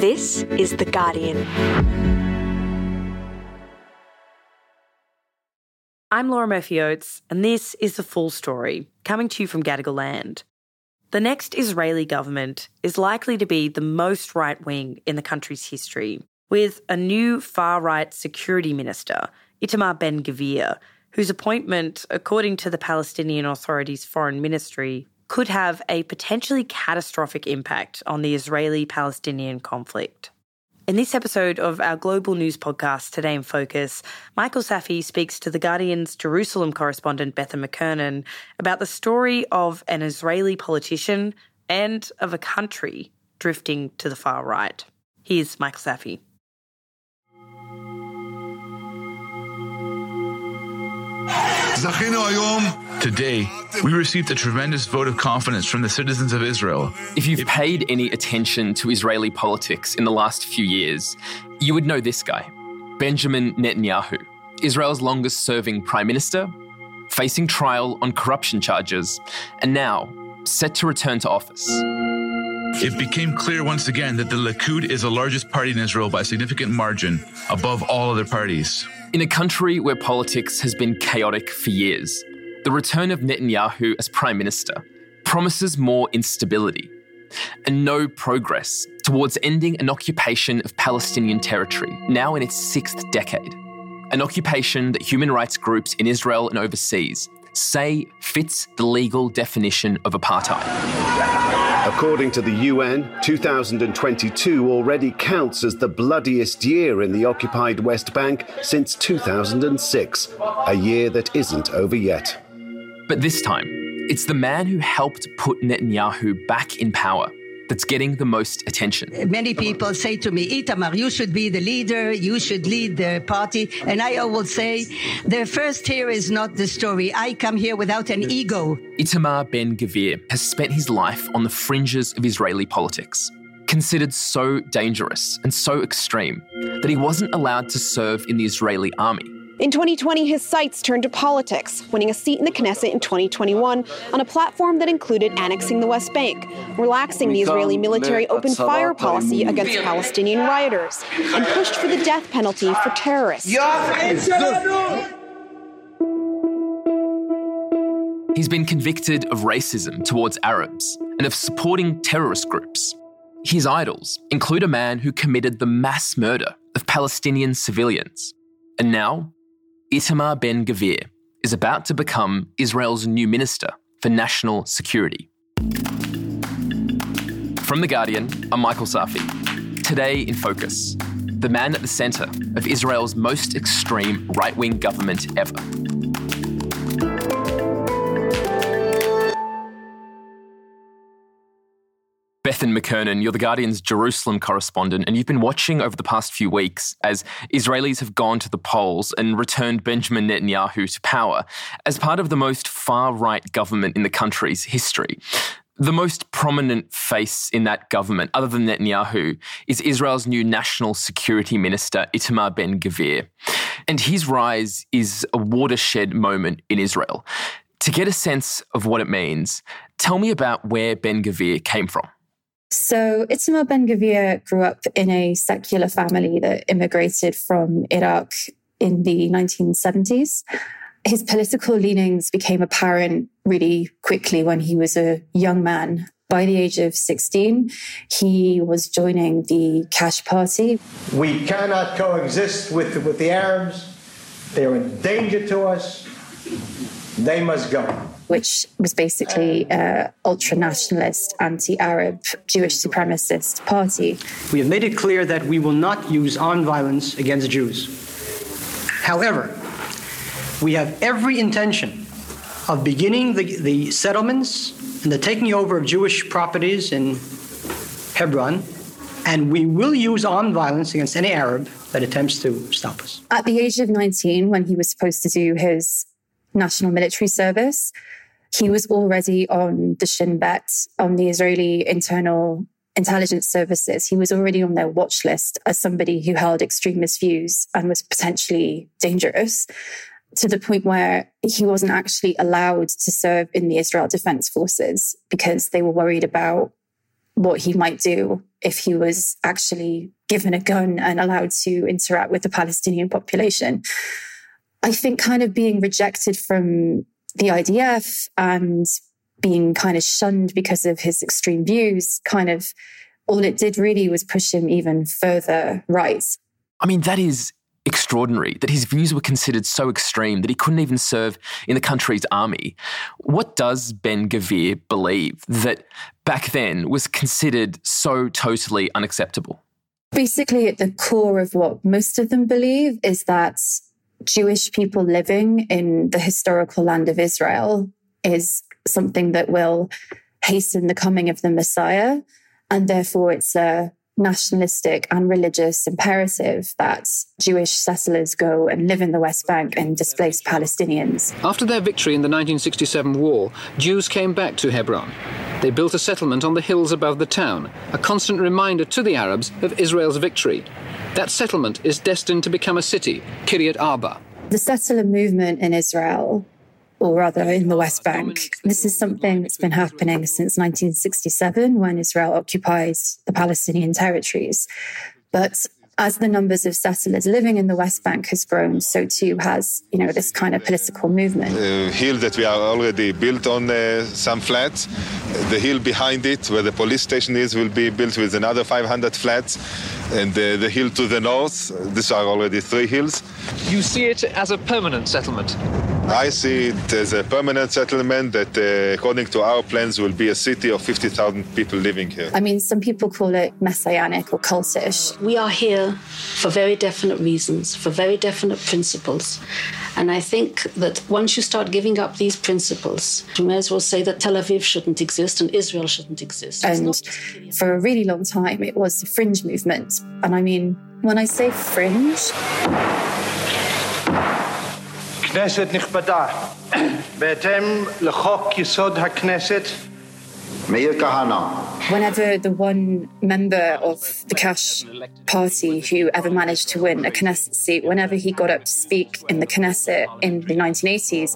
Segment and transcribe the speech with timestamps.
[0.00, 1.46] This is The Guardian.
[6.10, 9.94] I'm Laura Murphy Oates, and this is the full story, coming to you from Gadigal
[9.94, 10.44] Land.
[11.10, 15.66] The next Israeli government is likely to be the most right wing in the country's
[15.66, 19.28] history, with a new far right security minister,
[19.60, 20.78] Itamar Ben Gvir,
[21.10, 28.02] whose appointment, according to the Palestinian Authority's foreign ministry, could have a potentially catastrophic impact
[28.04, 30.30] on the Israeli Palestinian conflict.
[30.88, 34.02] In this episode of our global news podcast, Today in Focus,
[34.36, 38.24] Michael Safi speaks to The Guardian's Jerusalem correspondent Bethan McKernan
[38.58, 41.32] about the story of an Israeli politician
[41.68, 44.84] and of a country drifting to the far right.
[45.22, 46.18] Here's Michael Safi.
[53.00, 53.48] Today,
[53.82, 56.92] we received a tremendous vote of confidence from the citizens of Israel.
[57.16, 61.16] If you've paid any attention to Israeli politics in the last few years,
[61.58, 62.50] you would know this guy,
[62.98, 64.18] Benjamin Netanyahu,
[64.62, 66.48] Israel's longest serving prime minister,
[67.08, 69.18] facing trial on corruption charges,
[69.60, 70.12] and now
[70.44, 71.66] set to return to office.
[72.82, 76.20] It became clear once again that the Likud is the largest party in Israel by
[76.20, 78.86] a significant margin, above all other parties.
[79.12, 82.22] In a country where politics has been chaotic for years,
[82.62, 84.86] the return of Netanyahu as prime minister
[85.24, 86.88] promises more instability
[87.66, 93.52] and no progress towards ending an occupation of Palestinian territory, now in its sixth decade.
[94.12, 99.98] An occupation that human rights groups in Israel and overseas say fits the legal definition
[100.04, 101.59] of apartheid.
[101.84, 108.12] According to the UN, 2022 already counts as the bloodiest year in the occupied West
[108.12, 110.28] Bank since 2006,
[110.66, 112.44] a year that isn't over yet.
[113.08, 113.64] But this time,
[114.10, 117.30] it's the man who helped put Netanyahu back in power
[117.70, 119.06] that's getting the most attention.
[119.30, 123.22] Many people say to me, Itamar, you should be the leader, you should lead the
[123.24, 123.70] party.
[123.86, 124.86] And I always say,
[125.24, 127.14] the first here is not the story.
[127.14, 128.76] I come here without an ego.
[128.98, 133.30] Itamar Ben Gvir has spent his life on the fringes of Israeli politics.
[133.68, 136.42] Considered so dangerous and so extreme
[136.82, 139.39] that he wasn't allowed to serve in the Israeli army.
[139.60, 143.84] In 2020, his sights turned to politics, winning a seat in the Knesset in 2021
[144.10, 146.48] on a platform that included annexing the West Bank,
[146.78, 152.30] relaxing the Israeli military open fire policy against Palestinian rioters, and pushed for the death
[152.30, 153.50] penalty for terrorists.
[158.34, 162.94] He's been convicted of racism towards Arabs and of supporting terrorist groups.
[163.44, 168.32] His idols include a man who committed the mass murder of Palestinian civilians.
[168.78, 169.34] And now,
[169.92, 171.08] Itamar Ben Gvir
[171.42, 173.70] is about to become Israel's new minister
[174.00, 175.32] for national security.
[177.62, 179.18] From The Guardian, I'm Michael Safi.
[179.82, 180.94] Today in Focus,
[181.26, 185.56] the man at the centre of Israel's most extreme right wing government ever.
[192.50, 196.50] Bethan McKernan, you're the Guardian's Jerusalem correspondent, and you've been watching over the past few
[196.50, 197.22] weeks as
[197.54, 201.44] Israelis have gone to the polls and returned Benjamin Netanyahu to power
[201.86, 205.16] as part of the most far right government in the country's history.
[205.76, 211.56] The most prominent face in that government, other than Netanyahu, is Israel's new national security
[211.56, 213.28] minister, Itamar Ben Gvir.
[213.86, 217.24] And his rise is a watershed moment in Israel.
[217.78, 219.62] To get a sense of what it means,
[219.98, 222.08] tell me about where Ben Gvir came from.
[222.70, 228.32] So Itamar Ben Gvir grew up in a secular family that immigrated from Iraq
[228.78, 230.44] in the 1970s.
[231.04, 236.08] His political leanings became apparent really quickly when he was a young man.
[236.28, 237.70] By the age of 16,
[238.08, 240.78] he was joining the Kach Party.
[241.12, 243.96] We cannot coexist with, with the Arabs.
[244.54, 246.06] They're in danger to us.
[247.18, 247.82] They must go
[248.30, 254.18] which was basically an ultra nationalist, anti Arab, Jewish supremacist party.
[254.52, 257.78] We have made it clear that we will not use armed violence against Jews.
[259.02, 259.42] However,
[260.62, 262.06] we have every intention
[262.68, 264.72] of beginning the, the settlements
[265.02, 267.18] and the taking over of Jewish properties in
[268.14, 268.62] Hebron,
[269.26, 273.22] and we will use armed violence against any Arab that attempts to stop us.
[273.30, 276.06] At the age of 19, when he was supposed to do his
[276.54, 277.92] national military service,
[278.54, 280.68] he was already on the Shin Bet,
[280.98, 282.66] on the Israeli internal
[282.96, 284.06] intelligence services.
[284.06, 288.02] He was already on their watch list as somebody who held extremist views and was
[288.02, 289.66] potentially dangerous
[290.36, 295.16] to the point where he wasn't actually allowed to serve in the Israel Defense Forces
[295.28, 296.72] because they were worried about
[297.34, 302.30] what he might do if he was actually given a gun and allowed to interact
[302.30, 303.82] with the Palestinian population.
[304.82, 308.86] I think kind of being rejected from the IDF and
[309.40, 312.72] being kind of shunned because of his extreme views, kind of
[313.26, 316.24] all it did really was push him even further right.
[316.80, 317.52] I mean, that is
[317.86, 321.80] extraordinary that his views were considered so extreme that he couldn't even serve in the
[321.80, 322.76] country's army.
[323.18, 325.84] What does Ben Gvir believe that
[326.24, 329.62] back then was considered so totally unacceptable?
[330.12, 333.56] Basically, at the core of what most of them believe is that
[334.24, 337.90] Jewish people living in the historical land of Israel
[338.22, 339.90] is something that will
[340.44, 342.20] hasten the coming of the Messiah.
[342.70, 347.08] And therefore, it's a nationalistic and religious imperative that
[347.40, 351.34] Jewish settlers go and live in the West Bank and displace Palestinians.
[351.42, 355.10] After their victory in the 1967 war, Jews came back to Hebron.
[355.62, 359.16] They built a settlement on the hills above the town, a constant reminder to the
[359.16, 360.64] Arabs of Israel's victory.
[361.14, 364.20] That settlement is destined to become a city, Kiryat Arba.
[364.50, 366.46] The settler movement in Israel
[367.00, 368.56] or rather in the West Bank.
[368.62, 374.68] This is something that's been happening since 1967 when Israel occupies the Palestinian territories.
[375.32, 375.66] But
[376.00, 379.82] as the numbers of settlers living in the West Bank has grown, so too has,
[379.92, 381.54] you know, this kind of political movement.
[381.54, 384.86] The hill that we are already built on uh, some flats.
[385.50, 389.14] The hill behind it, where the police station is, will be built with another 500
[389.14, 389.58] flats.
[390.12, 393.22] And uh, the hill to the north, these are already three hills.
[393.68, 395.54] You see it as a permanent settlement?
[396.10, 400.28] I see it as a permanent settlement that, uh, according to our plans, will be
[400.28, 402.30] a city of 50,000 people living here.
[402.34, 405.16] I mean, some people call it messianic or cultish.
[405.20, 405.89] We are here
[406.41, 409.39] for very definite reasons, for very definite principles.
[409.97, 413.79] And I think that once you start giving up these principles, you may as well
[413.79, 416.65] say that Tel Aviv shouldn't exist and Israel shouldn't exist.
[416.65, 416.95] And
[417.59, 420.01] for a really long time, it was a fringe movement.
[420.23, 422.31] And I mean, when I say fringe,
[425.35, 426.27] כנסת נכבדה,
[427.19, 427.63] בהתאם
[428.01, 429.67] לחוק יסוד הכנסת,
[430.70, 431.90] Kahana.
[431.90, 434.86] Whenever the one member of the Kach
[435.26, 439.22] party who ever managed to win a Knesset seat, whenever he got up to speak
[439.28, 441.34] in the Knesset in the 1980s,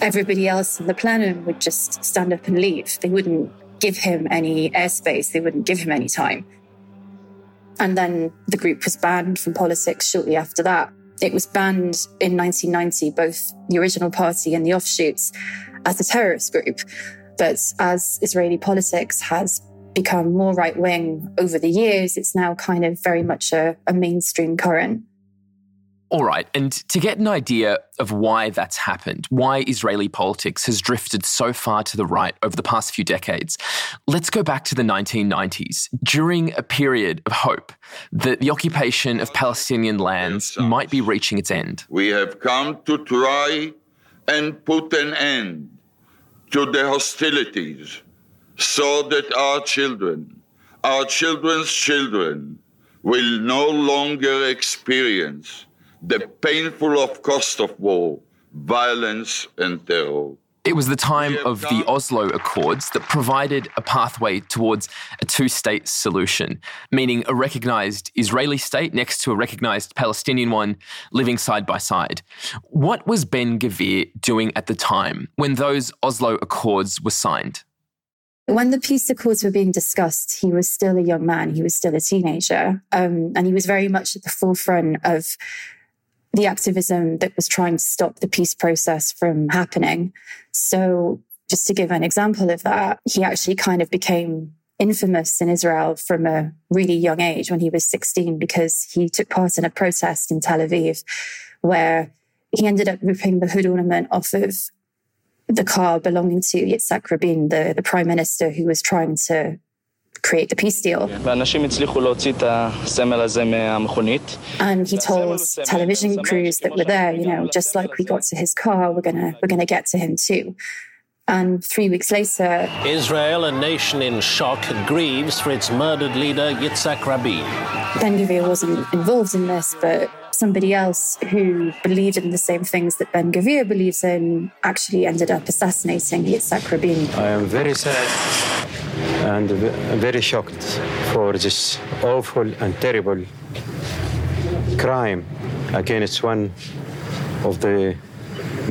[0.00, 2.98] everybody else in the plenum would just stand up and leave.
[3.00, 6.46] They wouldn't give him any airspace, they wouldn't give him any time.
[7.78, 10.92] And then the group was banned from politics shortly after that.
[11.20, 15.32] It was banned in 1990, both the original party and the offshoots,
[15.84, 16.80] as a terrorist group.
[17.38, 19.62] But as Israeli politics has
[19.94, 23.94] become more right wing over the years, it's now kind of very much a, a
[23.94, 25.02] mainstream current.
[26.10, 30.80] All right, and to get an idea of why that's happened, why Israeli politics has
[30.80, 33.58] drifted so far to the right over the past few decades,
[34.06, 37.72] let's go back to the 1990s, during a period of hope
[38.10, 41.84] that the occupation of Palestinian lands might be reaching its end.
[41.90, 43.74] We have come to try
[44.26, 45.77] and put an end
[46.50, 48.02] to the hostilities
[48.56, 50.40] so that our children,
[50.84, 52.58] our children's children,
[53.02, 55.66] will no longer experience
[56.02, 58.18] the painful of cost of war,
[58.52, 60.32] violence and terror.
[60.64, 64.88] It was the time of the Oslo Accords that provided a pathway towards
[65.20, 66.60] a two state solution,
[66.90, 70.76] meaning a recognized Israeli state next to a recognized Palestinian one
[71.12, 72.22] living side by side.
[72.64, 77.64] What was Ben Gvir doing at the time when those Oslo Accords were signed?
[78.46, 81.54] When the peace accords were being discussed, he was still a young man.
[81.54, 82.82] He was still a teenager.
[82.92, 85.36] Um, and he was very much at the forefront of
[86.32, 90.12] the activism that was trying to stop the peace process from happening.
[90.52, 95.48] So, just to give an example of that, he actually kind of became infamous in
[95.48, 99.64] Israel from a really young age when he was 16 because he took part in
[99.64, 101.02] a protest in Tel Aviv
[101.62, 102.12] where
[102.56, 104.54] he ended up ripping the hood ornament off of
[105.48, 109.58] the car belonging to Yitzhak Rabin, the, the prime minister who was trying to
[110.22, 111.02] create the peace deal.
[114.60, 118.22] And um, he told television crews that were there, you know, just like we got
[118.22, 120.54] to his car, we're gonna we're gonna get to him too.
[121.28, 127.04] And three weeks later, Israel, a nation in shock, grieves for its murdered leader Yitzhak
[127.04, 127.44] Rabin.
[128.00, 132.96] Ben Gvir wasn't involved in this, but somebody else who believed in the same things
[132.96, 137.06] that Ben Gvir believes in actually ended up assassinating Yitzhak Rabin.
[137.14, 138.08] I am very sad
[139.24, 139.50] and
[140.00, 140.62] very shocked
[141.12, 143.24] for this awful and terrible
[144.78, 145.24] crime
[145.74, 146.52] against one
[147.44, 147.96] of the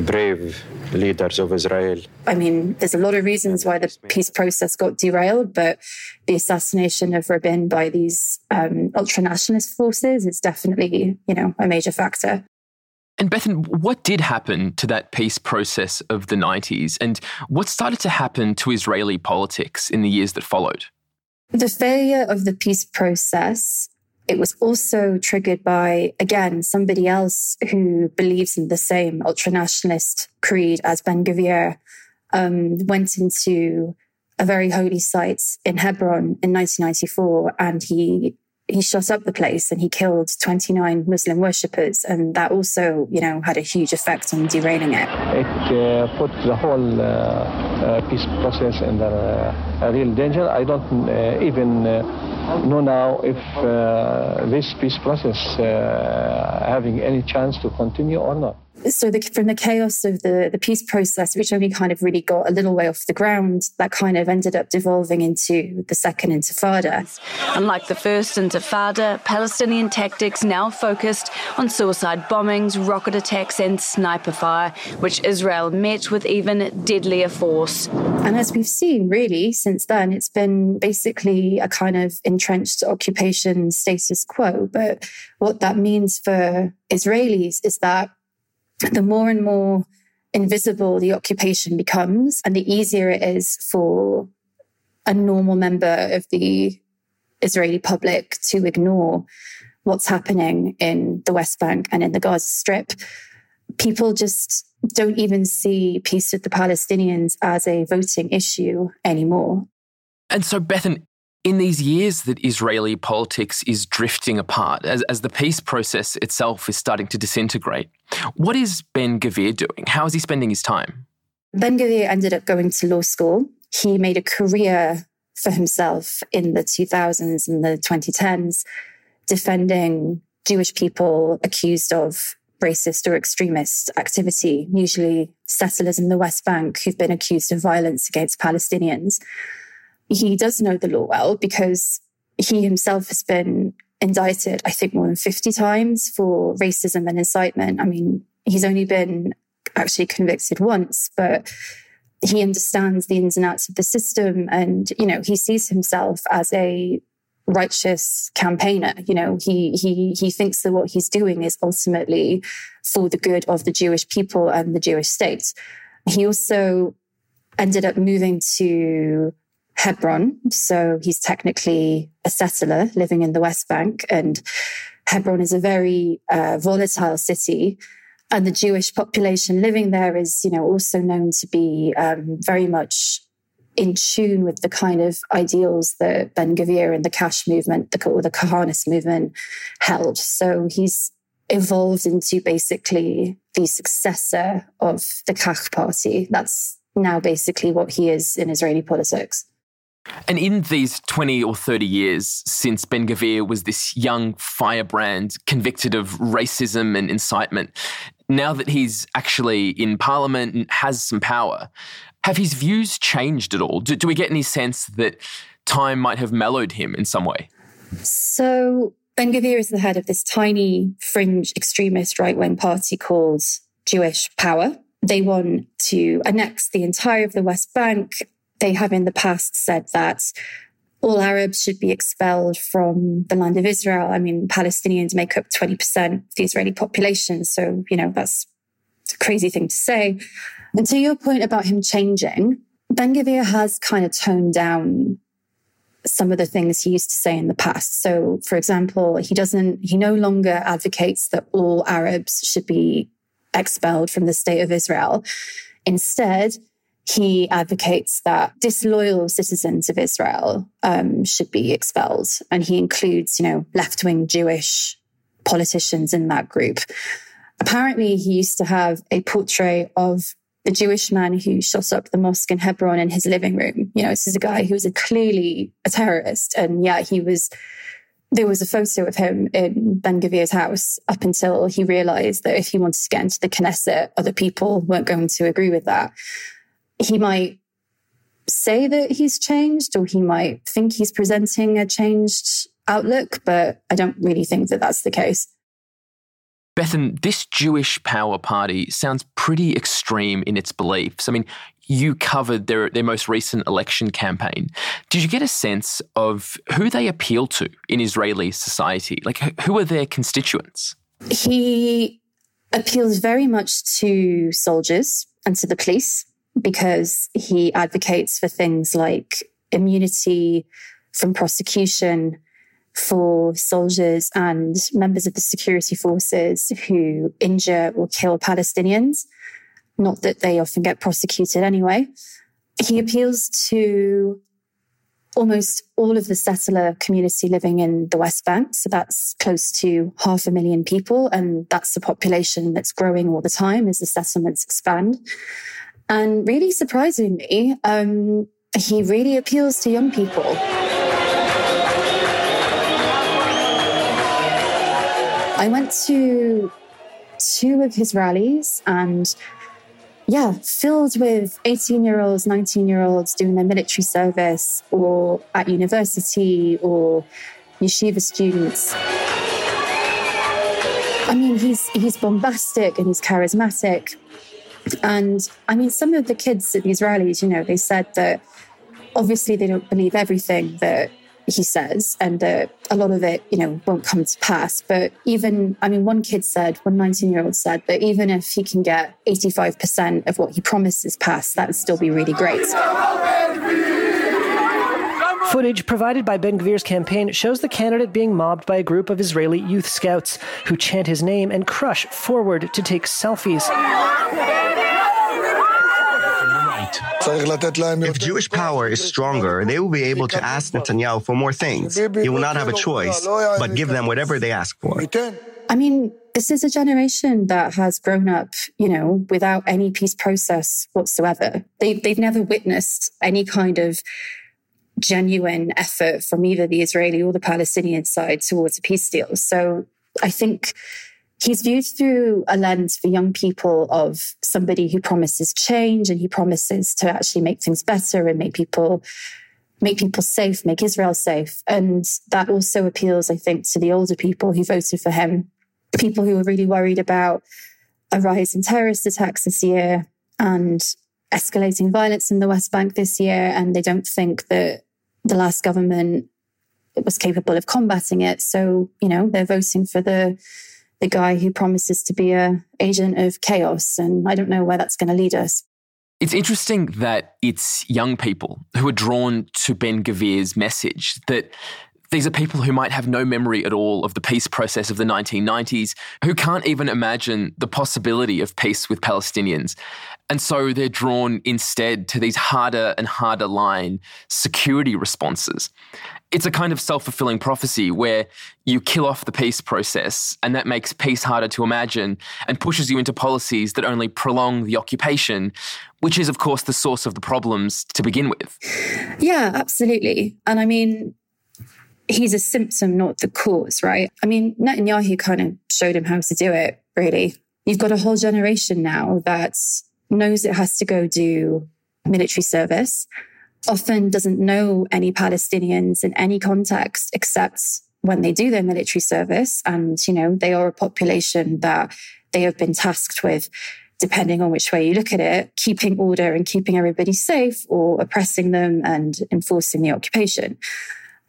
[0.06, 2.02] brave leaders of Israel.
[2.26, 5.80] I mean, there's a lot of reasons why the peace process got derailed, but
[6.26, 11.68] the assassination of Rabin by these um, ultra nationalist forces is definitely, you know, a
[11.68, 12.46] major factor.
[13.20, 16.98] And Bethan, what did happen to that peace process of the 90s?
[17.02, 20.86] And what started to happen to Israeli politics in the years that followed?
[21.52, 23.90] The failure of the peace process,
[24.28, 30.82] it was also triggered by, again, somebody else who believes in the same ultranationalist creed
[30.84, 31.78] as Ben Gvir,
[32.34, 33.96] um, went into
[34.38, 38.36] a very holy site in Hebron in 1994 and he
[38.68, 42.04] he shot up the place and he killed 29 Muslim worshippers.
[42.04, 45.08] And that also, you know, had a huge effect on derailing it.
[45.34, 50.50] It uh, put the whole uh, uh, peace process in a real danger.
[50.50, 57.58] I don't uh, even uh, know now if uh, this peace process having any chance
[57.62, 58.58] to continue or not
[58.90, 62.22] so the, from the chaos of the, the peace process, which only kind of really
[62.22, 65.96] got a little way off the ground, that kind of ended up devolving into the
[65.96, 67.20] second intifada.
[67.56, 74.32] Unlike the first intifada, Palestinian tactics now focused on suicide bombings, rocket attacks, and sniper
[74.32, 77.88] fire, which Israel met with even deadlier force.
[77.88, 83.72] And as we've seen, really, since then, it's been basically a kind of entrenched occupation
[83.72, 84.70] status quo.
[84.72, 88.10] But what that means for Israelis is that
[88.80, 89.86] the more and more
[90.34, 94.28] invisible the occupation becomes and the easier it is for
[95.06, 96.80] a normal member of the
[97.42, 99.26] Israeli public to ignore
[99.84, 102.92] what's happening in the West Bank and in the Gaza Strip.
[103.78, 109.66] People just don't even see peace with the Palestinians as a voting issue anymore.
[110.30, 111.07] And so, Bethan,
[111.48, 116.68] in these years that Israeli politics is drifting apart, as, as the peace process itself
[116.68, 117.90] is starting to disintegrate,
[118.36, 119.86] what is Ben Gvir doing?
[119.88, 121.06] How is he spending his time?
[121.54, 123.46] Ben Gvir ended up going to law school.
[123.74, 128.66] He made a career for himself in the 2000s and the 2010s,
[129.26, 136.82] defending Jewish people accused of racist or extremist activity, usually settlers in the West Bank
[136.82, 139.20] who've been accused of violence against Palestinians
[140.10, 142.02] he does know the law well because
[142.38, 147.82] he himself has been indicted, I think, more than 50 times for racism and incitement.
[147.82, 149.34] I mean, he's only been
[149.76, 151.52] actually convicted once, but
[152.26, 154.48] he understands the ins and outs of the system.
[154.52, 157.02] And, you know, he sees himself as a
[157.48, 158.94] righteous campaigner.
[159.08, 162.44] You know, he, he, he thinks that what he's doing is ultimately
[162.84, 165.54] for the good of the Jewish people and the Jewish state.
[166.08, 166.96] He also
[167.58, 169.34] ended up moving to
[169.78, 170.40] Hebron.
[170.50, 174.06] So he's technically a settler living in the West Bank.
[174.10, 174.42] And
[175.08, 177.78] Hebron is a very uh, volatile city.
[178.30, 182.68] And the Jewish population living there is, you know, also known to be um, very
[182.68, 183.22] much
[183.78, 188.10] in tune with the kind of ideals that Ben Gvir and the Kach movement, the,
[188.10, 189.34] or the movement
[189.80, 190.18] held.
[190.18, 191.12] So he's
[191.50, 196.28] evolved into basically the successor of the Kach party.
[196.30, 199.46] That's now basically what he is in Israeli politics.
[200.28, 205.96] And in these 20 or 30 years since Ben Gvir was this young firebrand convicted
[205.96, 207.72] of racism and incitement,
[208.30, 211.70] now that he's actually in parliament and has some power,
[212.24, 213.80] have his views changed at all?
[213.80, 215.18] Do, do we get any sense that
[215.66, 217.50] time might have mellowed him in some way?
[218.04, 223.44] So, Ben Gvir is the head of this tiny fringe extremist right wing party called
[223.86, 224.78] Jewish Power.
[225.02, 228.28] They want to annex the entire of the West Bank
[228.60, 230.22] they have in the past said that
[231.02, 234.08] all Arabs should be expelled from the land of Israel.
[234.08, 237.46] I mean, Palestinians make up 20% of the Israeli population.
[237.46, 238.48] So, you know, that's
[239.14, 240.20] a crazy thing to say.
[240.76, 245.20] And to your point about him changing, Ben Gvir has kind of toned down
[246.06, 248.02] some of the things he used to say in the past.
[248.02, 253.10] So, for example, he doesn't, he no longer advocates that all Arabs should be
[253.54, 255.24] expelled from the state of Israel.
[255.86, 256.56] Instead,
[257.10, 262.28] he advocates that disloyal citizens of Israel um, should be expelled.
[262.52, 264.98] And he includes, you know, left wing Jewish
[265.46, 266.80] politicians in that group.
[267.60, 270.36] Apparently, he used to have a portrait of
[270.66, 273.90] the Jewish man who shot up the mosque in Hebron in his living room.
[273.96, 276.56] You know, this is a guy who was a, clearly a terrorist.
[276.58, 277.50] And yeah, he was,
[278.34, 282.58] there was a photo of him in Ben Gvir's house up until he realized that
[282.58, 285.86] if he wanted to get into the Knesset, other people weren't going to agree with
[285.86, 286.12] that
[287.00, 287.60] he might
[288.48, 293.96] say that he's changed or he might think he's presenting a changed outlook, but I
[293.96, 295.48] don't really think that that's the case.
[296.76, 301.28] Bethan, this Jewish Power Party sounds pretty extreme in its beliefs.
[301.28, 301.46] I mean,
[301.88, 304.70] you covered their, their most recent election campaign.
[305.10, 309.18] Did you get a sense of who they appeal to in Israeli society?
[309.26, 310.96] Like, who are their constituents?
[311.32, 312.22] He
[312.72, 316.26] appeals very much to soldiers and to the police
[316.62, 320.66] because he advocates for things like immunity
[321.14, 322.40] from prosecution
[322.96, 329.26] for soldiers and members of the security forces who injure or kill Palestinians.
[329.98, 332.08] Not that they often get prosecuted anyway.
[332.84, 334.42] He appeals to
[335.36, 338.74] almost all of the settler community living in the West Bank.
[338.74, 341.28] So that's close to half a million people.
[341.30, 345.20] And that's the population that's growing all the time as the settlements expand.
[346.10, 348.48] And really surprisingly, um,
[348.78, 350.56] he really appeals to young people.
[355.60, 356.72] I went to
[357.40, 359.36] two of his rallies and
[360.28, 365.68] yeah, filled with 18 year olds, 19 year olds doing their military service or at
[365.68, 367.26] university or
[367.82, 368.94] yeshiva students.
[371.30, 374.16] I mean, he's, he's bombastic and he's charismatic.
[375.04, 378.42] And I mean, some of the kids at these rallies, you know, they said that
[379.16, 381.12] obviously they don't believe everything that
[381.48, 384.82] he says, and that a lot of it, you know, won't come to pass.
[384.82, 388.46] But even, I mean, one kid said, one 19 year old said that even if
[388.50, 392.68] he can get 85% of what he promises passed, that would still be really great.
[395.48, 399.22] Footage provided by Ben Gvir's campaign shows the candidate being mobbed by a group of
[399.22, 403.66] Israeli youth scouts who chant his name and crush forward to take selfies.
[407.26, 411.96] If Jewish power is stronger, they will be able to ask Netanyahu for more things.
[411.96, 415.02] He will not have a choice, but give them whatever they ask for.
[415.70, 420.16] I mean, this is a generation that has grown up, you know, without any peace
[420.16, 421.66] process whatsoever.
[421.80, 424.02] They, they've never witnessed any kind of
[425.00, 429.36] genuine effort from either the Israeli or the Palestinian side towards a peace deal.
[429.36, 429.88] So
[430.22, 430.74] I think
[431.42, 436.28] he's viewed through a lens for young people of somebody who promises change and he
[436.28, 439.04] promises to actually make things better and make people
[439.80, 441.62] make people safe, make Israel safe.
[441.68, 445.52] And that also appeals, I think, to the older people who voted for him,
[446.00, 447.44] people who are really worried about
[448.12, 450.08] a rise in terrorist attacks this year
[450.40, 450.82] and
[451.32, 453.52] escalating violence in the West Bank this year.
[453.54, 454.82] And they don't think that
[455.24, 456.28] the last government
[457.04, 458.42] was capable of combating it.
[458.42, 460.40] So, you know, they're voting for the
[461.00, 463.98] the guy who promises to be a agent of chaos.
[463.98, 465.64] And I don't know where that's going to lead us.
[466.20, 471.54] It's interesting that it's young people who are drawn to Ben Gvir's message that
[472.10, 474.98] these are people who might have no memory at all of the peace process of
[474.98, 479.76] the 1990s, who can't even imagine the possibility of peace with Palestinians.
[480.30, 485.70] And so they're drawn instead to these harder and harder line security responses.
[486.32, 488.28] It's a kind of self fulfilling prophecy where
[488.66, 492.90] you kill off the peace process, and that makes peace harder to imagine and pushes
[492.90, 495.54] you into policies that only prolong the occupation,
[496.02, 498.58] which is, of course, the source of the problems to begin with.
[499.20, 500.36] Yeah, absolutely.
[500.46, 501.16] And I mean,
[502.10, 504.10] he's a symptom, not the cause, right?
[504.22, 507.36] I mean, Netanyahu kind of showed him how to do it, really.
[507.66, 509.54] You've got a whole generation now that
[510.10, 511.68] knows it has to go do
[512.06, 513.08] military service,
[513.68, 517.62] often doesn't know any Palestinians in any context except
[518.02, 519.62] when they do their military service.
[519.66, 521.94] And, you know, they are a population that
[522.32, 523.50] they have been tasked with
[524.00, 528.00] depending on which way you look at it, keeping order and keeping everybody safe or
[528.00, 530.58] oppressing them and enforcing the occupation.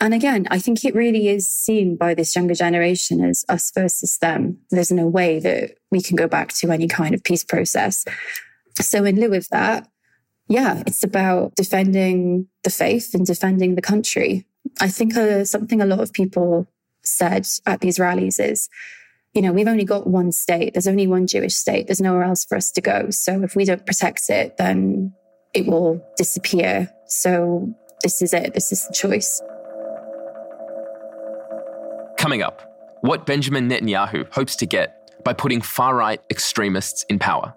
[0.01, 4.19] And again, I think it really is seen by this younger generation as us versus
[4.19, 4.59] them.
[4.71, 8.05] There's no way that we can go back to any kind of peace process.
[8.81, 9.88] So, in lieu of that,
[10.49, 14.47] yeah, it's about defending the faith and defending the country.
[14.81, 16.67] I think uh, something a lot of people
[17.03, 18.69] said at these rallies is,
[19.35, 20.75] you know, we've only got one state.
[20.75, 21.87] There's only one Jewish state.
[21.87, 23.11] There's nowhere else for us to go.
[23.11, 25.12] So if we don't protect it, then
[25.55, 26.91] it will disappear.
[27.07, 28.55] So this is it.
[28.55, 29.43] This is the choice.
[32.17, 32.62] Coming up,
[33.03, 37.55] what Benjamin Netanyahu hopes to get by putting far right extremists in power.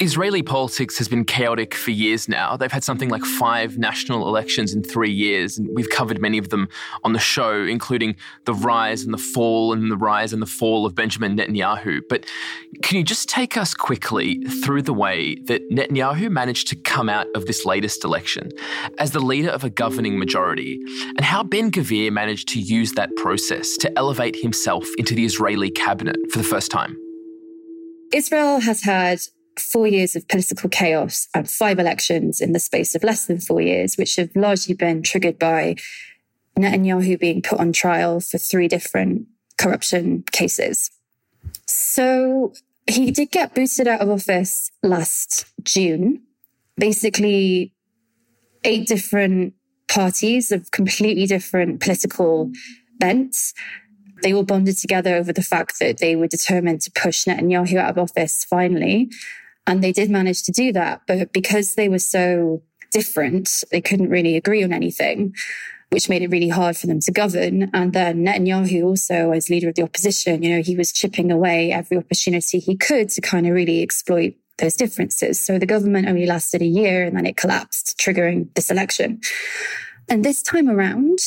[0.00, 2.56] Israeli politics has been chaotic for years now.
[2.56, 6.50] They've had something like five national elections in three years, and we've covered many of
[6.50, 6.68] them
[7.02, 10.86] on the show, including the rise and the fall and the rise and the fall
[10.86, 12.00] of Benjamin Netanyahu.
[12.08, 12.26] But
[12.82, 17.26] can you just take us quickly through the way that Netanyahu managed to come out
[17.34, 18.50] of this latest election
[18.98, 20.78] as the leader of a governing majority,
[21.16, 25.70] and how Ben Gvir managed to use that process to elevate himself into the Israeli
[25.70, 26.96] cabinet for the first time?
[28.12, 29.20] Israel has had
[29.60, 33.60] four years of political chaos and five elections in the space of less than four
[33.60, 35.76] years, which have largely been triggered by
[36.58, 39.26] Netanyahu being put on trial for three different
[39.58, 40.90] corruption cases.
[41.66, 42.52] So
[42.86, 46.22] he did get booted out of office last June.
[46.76, 47.72] Basically,
[48.64, 49.54] eight different
[49.88, 52.50] parties of completely different political
[52.98, 53.54] bents
[54.22, 57.90] they all bonded together over the fact that they were determined to push Netanyahu out
[57.90, 59.10] of office finally.
[59.68, 61.02] And they did manage to do that.
[61.06, 65.34] But because they were so different, they couldn't really agree on anything,
[65.90, 67.70] which made it really hard for them to govern.
[67.74, 71.70] And then Netanyahu also, as leader of the opposition, you know, he was chipping away
[71.70, 75.38] every opportunity he could to kind of really exploit those differences.
[75.38, 79.20] So the government only lasted a year and then it collapsed, triggering this election.
[80.08, 81.18] And this time around,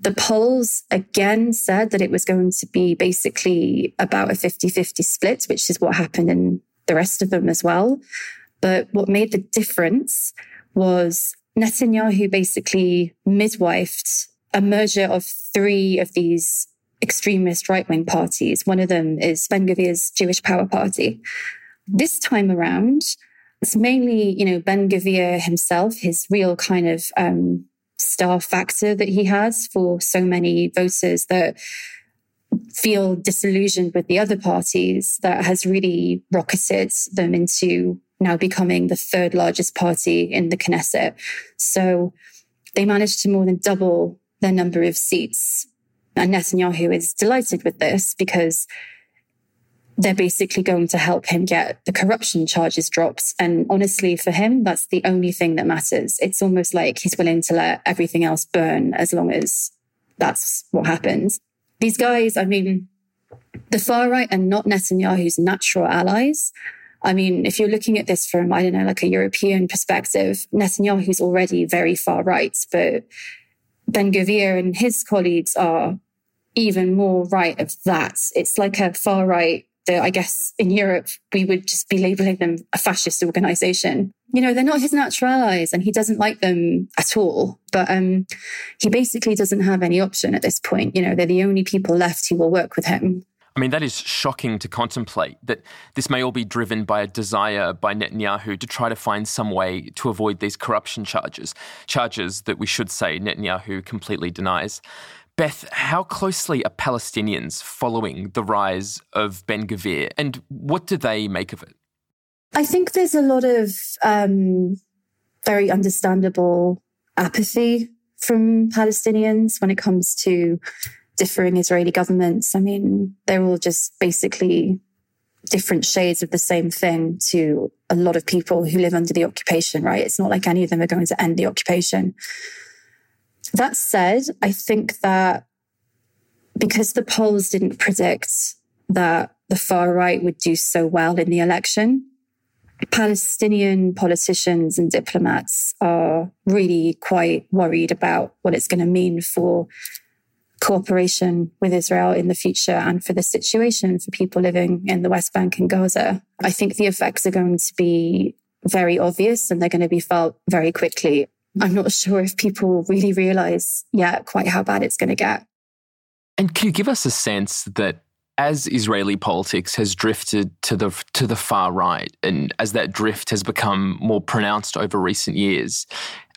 [0.00, 5.02] the polls again said that it was going to be basically about a 50 50
[5.02, 8.00] split, which is what happened in the rest of them as well.
[8.60, 10.32] But what made the difference
[10.74, 16.68] was Netanyahu basically midwifed a merger of three of these
[17.02, 18.66] extremist right wing parties.
[18.66, 21.20] One of them is Ben Gvir's Jewish Power Party.
[21.86, 23.02] This time around,
[23.60, 27.66] it's mainly, you know, Ben Gvir himself, his real kind of um,
[27.98, 31.56] star factor that he has for so many voters that
[32.72, 38.96] feel disillusioned with the other parties that has really rocketed them into now becoming the
[38.96, 41.14] third largest party in the Knesset.
[41.58, 42.12] So
[42.74, 45.66] they managed to more than double their number of seats.
[46.16, 48.66] And Netanyahu is delighted with this because
[49.96, 53.34] they're basically going to help him get the corruption charges dropped.
[53.38, 56.18] And honestly, for him, that's the only thing that matters.
[56.20, 59.70] It's almost like he's willing to let everything else burn as long as
[60.18, 61.40] that's what happens.
[61.84, 62.88] These guys, I mean,
[63.70, 66.50] the far right are not Netanyahu's natural allies.
[67.02, 70.46] I mean, if you're looking at this from, I don't know, like a European perspective,
[70.50, 73.04] Netanyahu's already very far right, but
[73.86, 75.98] Ben Gvir and his colleagues are
[76.54, 78.16] even more right of that.
[78.34, 82.36] It's like a far right that I guess in Europe we would just be labeling
[82.36, 84.12] them a fascist organization.
[84.32, 87.60] You know, they're not his natural allies and he doesn't like them at all.
[87.72, 88.26] But um,
[88.80, 90.96] he basically doesn't have any option at this point.
[90.96, 93.24] You know, they're the only people left who will work with him.
[93.56, 95.62] I mean, that is shocking to contemplate that
[95.94, 99.52] this may all be driven by a desire by Netanyahu to try to find some
[99.52, 101.54] way to avoid these corruption charges,
[101.86, 104.82] charges that we should say Netanyahu completely denies.
[105.36, 111.26] Beth, how closely are Palestinians following the rise of Ben Gvir and what do they
[111.26, 111.74] make of it?
[112.54, 114.76] I think there's a lot of um,
[115.44, 116.82] very understandable
[117.16, 120.60] apathy from Palestinians when it comes to
[121.16, 122.54] differing Israeli governments.
[122.54, 124.80] I mean, they're all just basically
[125.50, 129.24] different shades of the same thing to a lot of people who live under the
[129.24, 130.04] occupation, right?
[130.04, 132.14] It's not like any of them are going to end the occupation.
[133.52, 135.46] That said, I think that
[136.58, 138.30] because the polls didn't predict
[138.88, 142.06] that the far right would do so well in the election,
[142.90, 149.68] Palestinian politicians and diplomats are really quite worried about what it's going to mean for
[150.60, 155.10] cooperation with Israel in the future and for the situation for people living in the
[155.10, 156.22] West Bank and Gaza.
[156.42, 158.34] I think the effects are going to be
[158.66, 161.28] very obvious and they're going to be felt very quickly.
[161.60, 165.46] I'm not sure if people really realize yet quite how bad it's going to get.
[166.36, 168.02] And can you give us a sense that
[168.36, 173.30] as Israeli politics has drifted to the to the far right, and as that drift
[173.30, 175.86] has become more pronounced over recent years,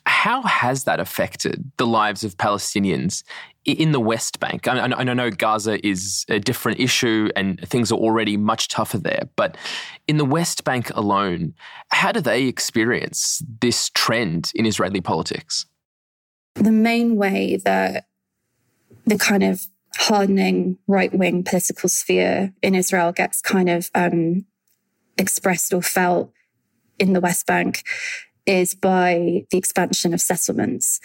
[0.06, 3.24] how has that affected the lives of Palestinians
[3.68, 4.68] in the West Bank?
[4.68, 9.30] I, I, know Gaza is a different issue and things are already much tougher there,
[9.36, 9.58] but
[10.08, 11.54] in the West Bank alone,
[11.90, 15.66] how do they experience this trend in Israeli politics?
[16.56, 18.06] The main way that
[19.06, 19.62] the kind of
[19.98, 24.46] hardening right wing political sphere in Israel gets kind of um,
[25.18, 26.32] expressed or felt
[27.00, 27.84] in the West Bank
[28.46, 31.00] is by the expansion of settlements.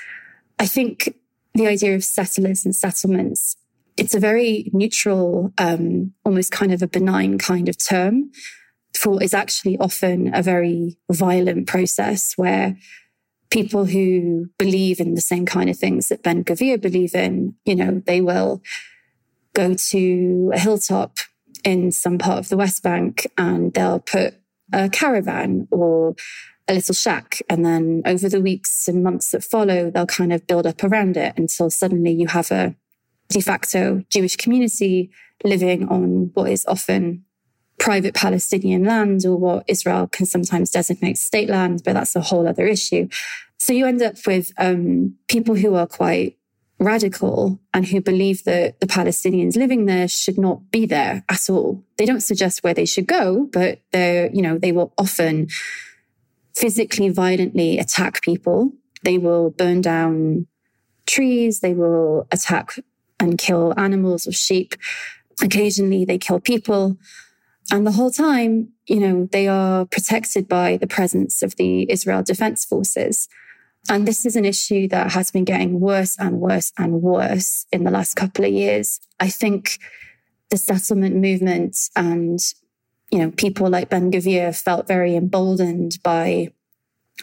[0.58, 1.16] I think
[1.54, 3.56] the idea of settlers and settlements,
[3.96, 8.30] it's a very neutral, um, almost kind of a benign kind of term.
[8.94, 12.76] for what is actually often a very violent process where
[13.50, 17.74] people who believe in the same kind of things that Ben Gvir believe in, you
[17.74, 18.62] know, they will
[19.54, 21.18] go to a hilltop
[21.64, 24.34] in some part of the West Bank and they'll put
[24.72, 26.14] a caravan or
[26.72, 27.40] a little shack.
[27.48, 31.16] And then over the weeks and months that follow, they'll kind of build up around
[31.16, 32.74] it until suddenly you have a
[33.28, 35.10] de facto Jewish community
[35.44, 37.24] living on what is often
[37.78, 42.46] private Palestinian land or what Israel can sometimes designate state land, but that's a whole
[42.46, 43.08] other issue.
[43.58, 46.36] So you end up with um, people who are quite
[46.78, 51.84] radical and who believe that the Palestinians living there should not be there at all.
[51.96, 55.48] They don't suggest where they should go, but they're, you know, they will often
[56.54, 58.72] physically violently attack people.
[59.04, 60.46] They will burn down
[61.06, 61.60] trees.
[61.60, 62.76] They will attack
[63.18, 64.74] and kill animals or sheep.
[65.42, 66.96] Occasionally they kill people.
[67.70, 72.22] And the whole time, you know, they are protected by the presence of the Israel
[72.22, 73.28] Defense Forces.
[73.88, 77.84] And this is an issue that has been getting worse and worse and worse in
[77.84, 79.00] the last couple of years.
[79.18, 79.78] I think
[80.50, 82.38] the settlement movement and,
[83.12, 86.48] you know, people like Ben Gvir felt very emboldened by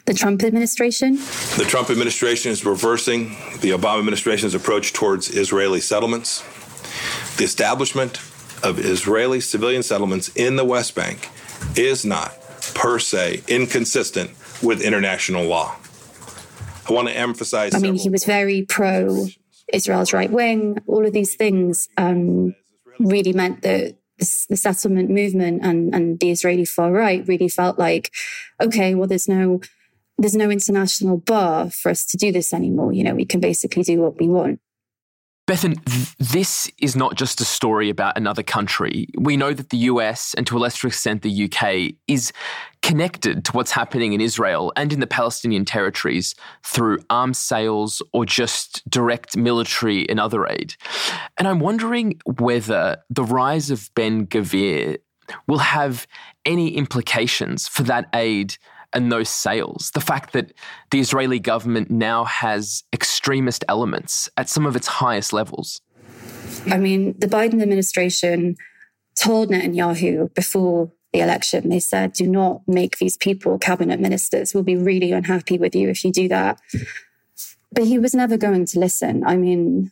[0.06, 1.16] the Trump administration.
[1.58, 3.30] The Trump administration is reversing
[3.62, 6.44] the Obama administration's approach towards Israeli settlements.
[7.38, 8.18] The establishment
[8.64, 11.30] of Israeli civilian settlements in the West Bank
[11.76, 12.40] is not,
[12.76, 14.30] per se, inconsistent
[14.62, 15.76] with international law.
[16.88, 17.74] I want to emphasize.
[17.74, 19.26] I mean, he was very pro
[19.74, 20.78] Israel's right wing.
[20.86, 22.56] All of these things um,
[23.00, 28.12] really meant that the settlement movement and, and the Israeli far right really felt like,
[28.62, 29.62] okay, well, there's no
[30.18, 32.92] there's no international bar for us to do this anymore.
[32.92, 34.60] You know, we can basically do what we want.
[35.50, 35.80] Bethan,
[36.20, 39.08] this is not just a story about another country.
[39.18, 42.32] We know that the US, and to a lesser extent the UK, is
[42.82, 46.34] connected to what's happening in Israel and in the Palestinian territories
[46.66, 50.76] through arms sales or just direct military and other aid.
[51.38, 54.98] And I'm wondering whether the rise of Ben Gvir
[55.48, 56.08] will have
[56.46, 58.56] any implications for that aid
[58.94, 59.92] and those sales.
[59.94, 60.54] The fact that
[60.92, 65.82] the Israeli government now has extremist elements at some of its highest levels.
[66.66, 68.56] I mean, the Biden administration
[69.16, 74.54] told Netanyahu before the election, they said, do not make these people cabinet ministers.
[74.54, 76.60] We'll be really unhappy with you if you do that.
[77.72, 79.24] But he was never going to listen.
[79.26, 79.92] I mean,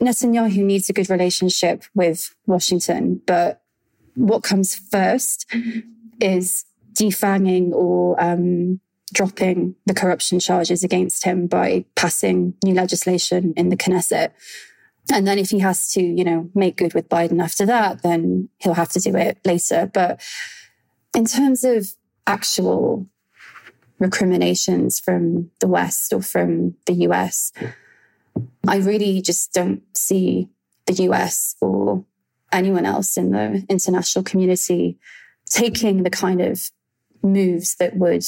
[0.00, 3.62] Netanyahu needs a good relationship with Washington, but
[4.14, 5.46] what comes first
[6.20, 8.80] is defanging or um,
[9.12, 14.30] dropping the corruption charges against him by passing new legislation in the Knesset.
[15.10, 18.48] And then if he has to, you know, make good with Biden after that, then
[18.58, 19.90] he'll have to do it later.
[19.92, 20.20] But
[21.14, 21.88] in terms of
[22.26, 23.06] actual
[23.98, 27.52] recriminations from the West or from the US,
[28.66, 30.48] I really just don't see
[30.86, 32.04] the US or
[32.52, 34.98] anyone else in the international community
[35.46, 36.70] taking the kind of
[37.22, 38.24] moves that would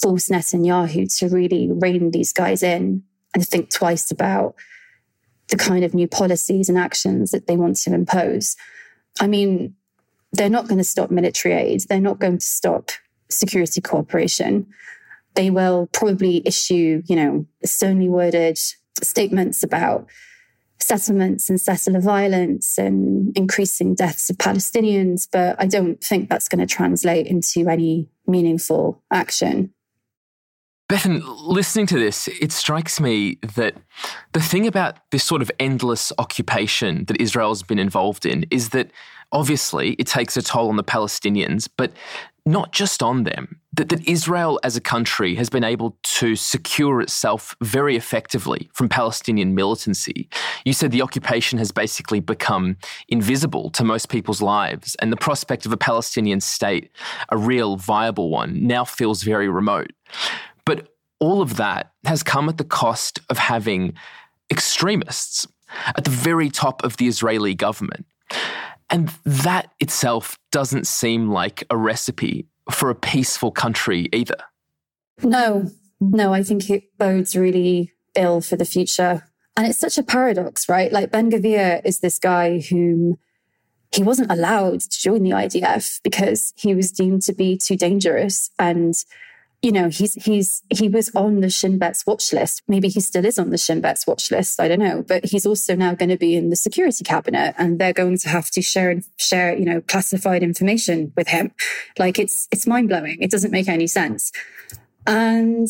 [0.00, 3.02] force Netanyahu to really rein these guys in
[3.34, 4.54] and think twice about
[5.48, 8.56] the kind of new policies and actions that they want to impose.
[9.20, 9.74] I mean,
[10.32, 11.82] they're not going to stop military aid.
[11.88, 12.90] They're not going to stop
[13.30, 14.66] security cooperation.
[15.34, 18.58] They will probably issue, you know, sternly worded
[19.02, 20.08] statements about
[20.80, 26.66] settlements and settler violence and increasing deaths of Palestinians, but I don't think that's going
[26.66, 29.72] to translate into any meaningful action.
[30.88, 33.74] Bethan, listening to this, it strikes me that
[34.32, 38.90] the thing about this sort of endless occupation that Israel's been involved in is that
[39.32, 41.92] obviously it takes a toll on the Palestinians, but
[42.44, 43.60] not just on them.
[43.72, 48.90] That, that Israel as a country has been able to secure itself very effectively from
[48.90, 50.28] Palestinian militancy.
[50.66, 52.76] You said the occupation has basically become
[53.08, 56.90] invisible to most people's lives, and the prospect of a Palestinian state,
[57.30, 59.90] a real viable one, now feels very remote.
[60.64, 63.94] But all of that has come at the cost of having
[64.50, 65.46] extremists
[65.86, 68.06] at the very top of the Israeli government.
[68.90, 74.36] And that itself doesn't seem like a recipe for a peaceful country either.
[75.22, 79.28] No, no, I think it bodes really ill for the future.
[79.56, 80.92] And it's such a paradox, right?
[80.92, 83.18] Like Ben Gvir is this guy whom
[83.92, 88.50] he wasn't allowed to join the IDF because he was deemed to be too dangerous.
[88.58, 88.94] And
[89.64, 92.62] you know, he's he's he was on the Shin Bet's watch list.
[92.68, 94.60] Maybe he still is on the Shin Bet's watch list.
[94.60, 97.78] I don't know, but he's also now going to be in the security cabinet, and
[97.78, 101.50] they're going to have to share share you know classified information with him.
[101.98, 103.16] Like it's it's mind blowing.
[103.22, 104.32] It doesn't make any sense.
[105.06, 105.68] And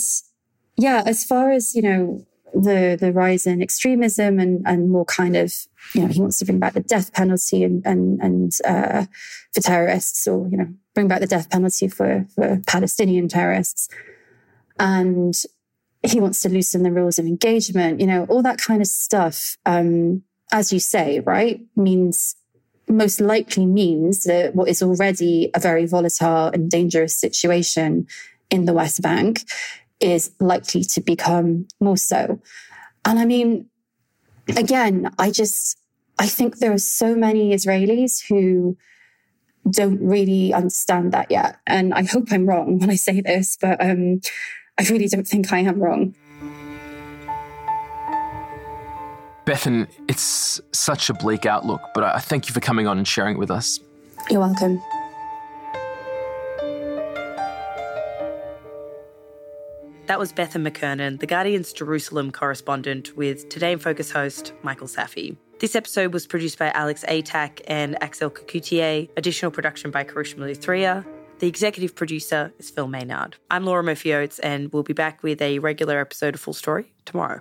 [0.76, 5.36] yeah, as far as you know, the the rise in extremism and and more kind
[5.36, 5.52] of
[5.94, 9.06] you know he wants to bring back the death penalty and and and uh,
[9.52, 13.88] for terrorists or you know bring back the death penalty for, for Palestinian terrorists.
[14.78, 15.34] And
[16.02, 19.58] he wants to loosen the rules of engagement, you know, all that kind of stuff,
[19.66, 22.36] um, as you say, right, means
[22.86, 28.06] most likely means that what is already a very volatile and dangerous situation
[28.50, 29.40] in the West Bank
[30.00, 32.40] is likely to become more so.
[33.04, 33.68] And I mean,
[34.56, 35.78] again, I just,
[36.18, 38.76] I think there are so many Israelis who
[39.70, 41.58] don't really understand that yet.
[41.66, 44.20] And I hope I'm wrong when I say this, but um,
[44.78, 46.14] I really don't think I am wrong.
[49.46, 53.36] Bethan, it's such a bleak outlook, but I thank you for coming on and sharing
[53.36, 53.78] it with us.
[54.30, 54.82] You're welcome.
[60.06, 65.34] That was Bethan McKernan, The Guardian's Jerusalem correspondent, with Today in Focus host Michael Safi.
[65.60, 69.08] This episode was produced by Alex Atack and Axel Kacoutié.
[69.16, 71.06] Additional production by Karishma Luthria.
[71.38, 73.36] The executive producer is Phil Maynard.
[73.50, 76.92] I'm Laura Murphy Oates, and we'll be back with a regular episode of Full Story
[77.06, 77.40] tomorrow.